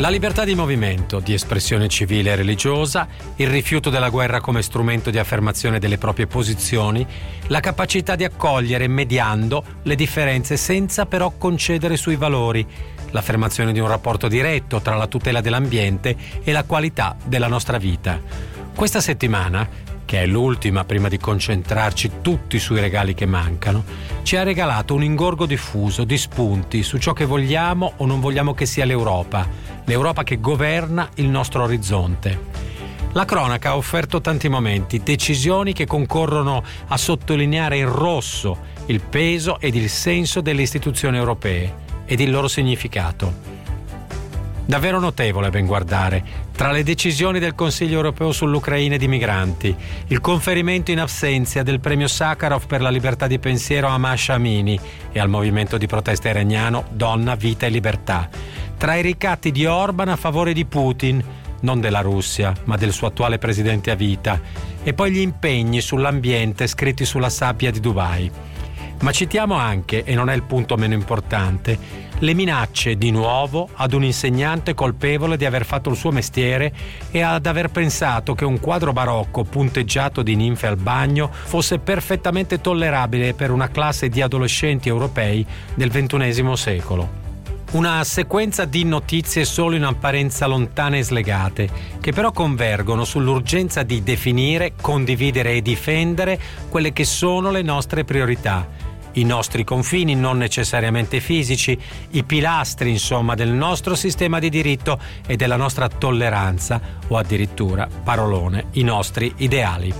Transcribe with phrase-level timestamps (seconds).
[0.00, 3.06] La libertà di movimento, di espressione civile e religiosa,
[3.36, 7.06] il rifiuto della guerra come strumento di affermazione delle proprie posizioni,
[7.48, 12.66] la capacità di accogliere mediando le differenze senza però concedere sui valori,
[13.10, 18.18] l'affermazione di un rapporto diretto tra la tutela dell'ambiente e la qualità della nostra vita.
[18.74, 19.68] Questa settimana
[20.10, 23.84] che è l'ultima prima di concentrarci tutti sui regali che mancano,
[24.22, 28.52] ci ha regalato un ingorgo diffuso di spunti su ciò che vogliamo o non vogliamo
[28.52, 29.46] che sia l'Europa,
[29.84, 32.40] l'Europa che governa il nostro orizzonte.
[33.12, 39.60] La cronaca ha offerto tanti momenti, decisioni che concorrono a sottolineare in rosso il peso
[39.60, 41.72] ed il senso delle istituzioni europee
[42.04, 43.59] ed il loro significato.
[44.70, 46.22] Davvero notevole a ben guardare.
[46.52, 49.74] Tra le decisioni del Consiglio europeo sull'Ucraina ed i migranti,
[50.06, 54.78] il conferimento in assenza del premio Sakharov per la libertà di pensiero a Masha Amini
[55.10, 58.28] e al movimento di protesta iraniano Donna, Vita e Libertà.
[58.78, 61.20] Tra i ricatti di Orban a favore di Putin,
[61.62, 64.40] non della Russia, ma del suo attuale presidente a vita,
[64.84, 68.30] e poi gli impegni sull'ambiente scritti sulla sabbia di Dubai.
[69.00, 73.94] Ma citiamo anche, e non è il punto meno importante, le minacce di nuovo ad
[73.94, 76.70] un insegnante colpevole di aver fatto il suo mestiere
[77.10, 82.60] e ad aver pensato che un quadro barocco punteggiato di ninfe al bagno fosse perfettamente
[82.60, 87.28] tollerabile per una classe di adolescenti europei del XXI secolo.
[87.70, 94.02] Una sequenza di notizie solo in apparenza lontane e slegate, che però convergono sull'urgenza di
[94.02, 101.20] definire, condividere e difendere quelle che sono le nostre priorità i nostri confini, non necessariamente
[101.20, 101.78] fisici,
[102.10, 108.66] i pilastri insomma del nostro sistema di diritto e della nostra tolleranza o addirittura, parolone,
[108.72, 109.92] i nostri ideali.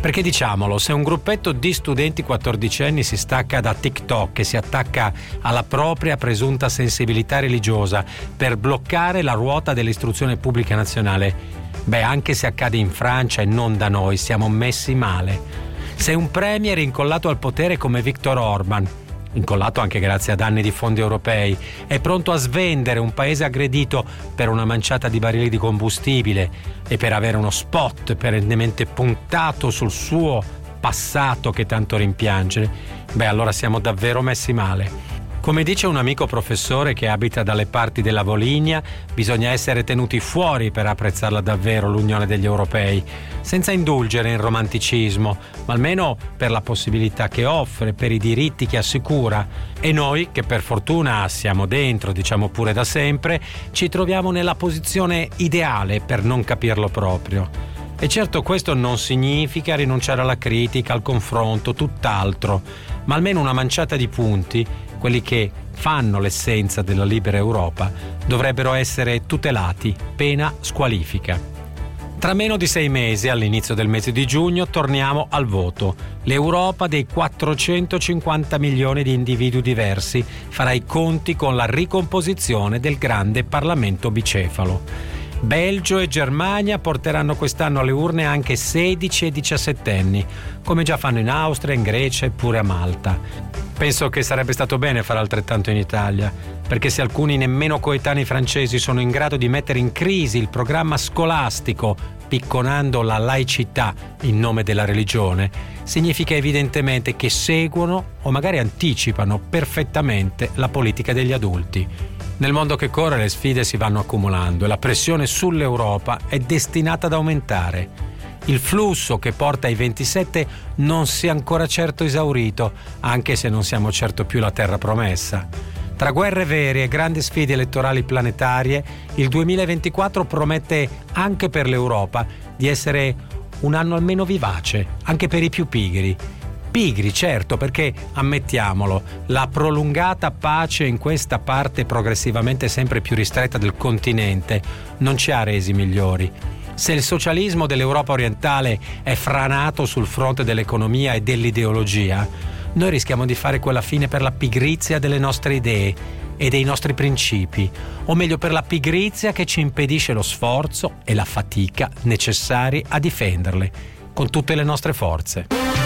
[0.00, 5.12] Perché diciamolo, se un gruppetto di studenti quattordicenni si stacca da TikTok e si attacca
[5.40, 8.04] alla propria presunta sensibilità religiosa
[8.36, 11.34] per bloccare la ruota dell'istruzione pubblica nazionale,
[11.82, 15.67] beh, anche se accade in Francia e non da noi, siamo messi male.
[15.98, 18.88] Se un premier incollato al potere come Viktor Orban,
[19.32, 21.54] incollato anche grazie ad anni di fondi europei,
[21.86, 24.04] è pronto a svendere un paese aggredito
[24.34, 26.50] per una manciata di barili di combustibile
[26.86, 30.42] e per avere uno spot perennemente puntato sul suo
[30.80, 32.70] passato che tanto rimpiange,
[33.12, 34.90] beh allora siamo davvero messi male.
[35.48, 38.82] Come dice un amico professore che abita dalle parti della Volinia,
[39.14, 43.02] bisogna essere tenuti fuori per apprezzarla davvero l'Unione degli Europei,
[43.40, 48.76] senza indulgere in romanticismo, ma almeno per la possibilità che offre, per i diritti che
[48.76, 49.48] assicura.
[49.80, 55.30] E noi, che per fortuna siamo dentro, diciamo pure da sempre, ci troviamo nella posizione
[55.36, 57.76] ideale per non capirlo proprio.
[57.98, 62.60] E certo questo non significa rinunciare alla critica, al confronto, tutt'altro,
[63.06, 64.66] ma almeno una manciata di punti
[64.98, 67.90] quelli che fanno l'essenza della libera Europa,
[68.26, 71.56] dovrebbero essere tutelati, pena squalifica.
[72.18, 75.94] Tra meno di sei mesi, all'inizio del mese di giugno, torniamo al voto.
[76.24, 83.44] L'Europa dei 450 milioni di individui diversi farà i conti con la ricomposizione del grande
[83.44, 84.82] Parlamento bicefalo.
[85.40, 90.26] Belgio e Germania porteranno quest'anno alle urne anche 16 e 17 anni,
[90.64, 93.67] come già fanno in Austria, in Grecia e pure a Malta.
[93.78, 96.32] Penso che sarebbe stato bene fare altrettanto in Italia,
[96.66, 100.96] perché se alcuni nemmeno coetanei francesi sono in grado di mettere in crisi il programma
[100.96, 101.96] scolastico
[102.26, 105.48] picconando la laicità in nome della religione,
[105.84, 111.86] significa evidentemente che seguono o magari anticipano perfettamente la politica degli adulti.
[112.38, 117.06] Nel mondo che corre le sfide si vanno accumulando e la pressione sull'Europa è destinata
[117.06, 118.07] ad aumentare
[118.48, 123.62] il flusso che porta ai 27 non si è ancora certo esaurito, anche se non
[123.62, 125.46] siamo certo più la terra promessa.
[125.96, 128.84] Tra guerre vere e grandi sfide elettorali planetarie,
[129.16, 133.14] il 2024 promette anche per l'Europa di essere
[133.60, 136.16] un anno almeno vivace, anche per i più pigri.
[136.70, 143.76] Pigri, certo, perché ammettiamolo, la prolungata pace in questa parte progressivamente sempre più ristretta del
[143.76, 144.62] continente
[144.98, 151.12] non ci ha resi migliori se il socialismo dell'Europa orientale è franato sul fronte dell'economia
[151.12, 152.26] e dell'ideologia,
[152.74, 155.94] noi rischiamo di fare quella fine per la pigrizia delle nostre idee
[156.36, 157.68] e dei nostri principi,
[158.04, 163.00] o meglio per la pigrizia che ci impedisce lo sforzo e la fatica necessari a
[163.00, 163.72] difenderle
[164.14, 165.77] con tutte le nostre forze.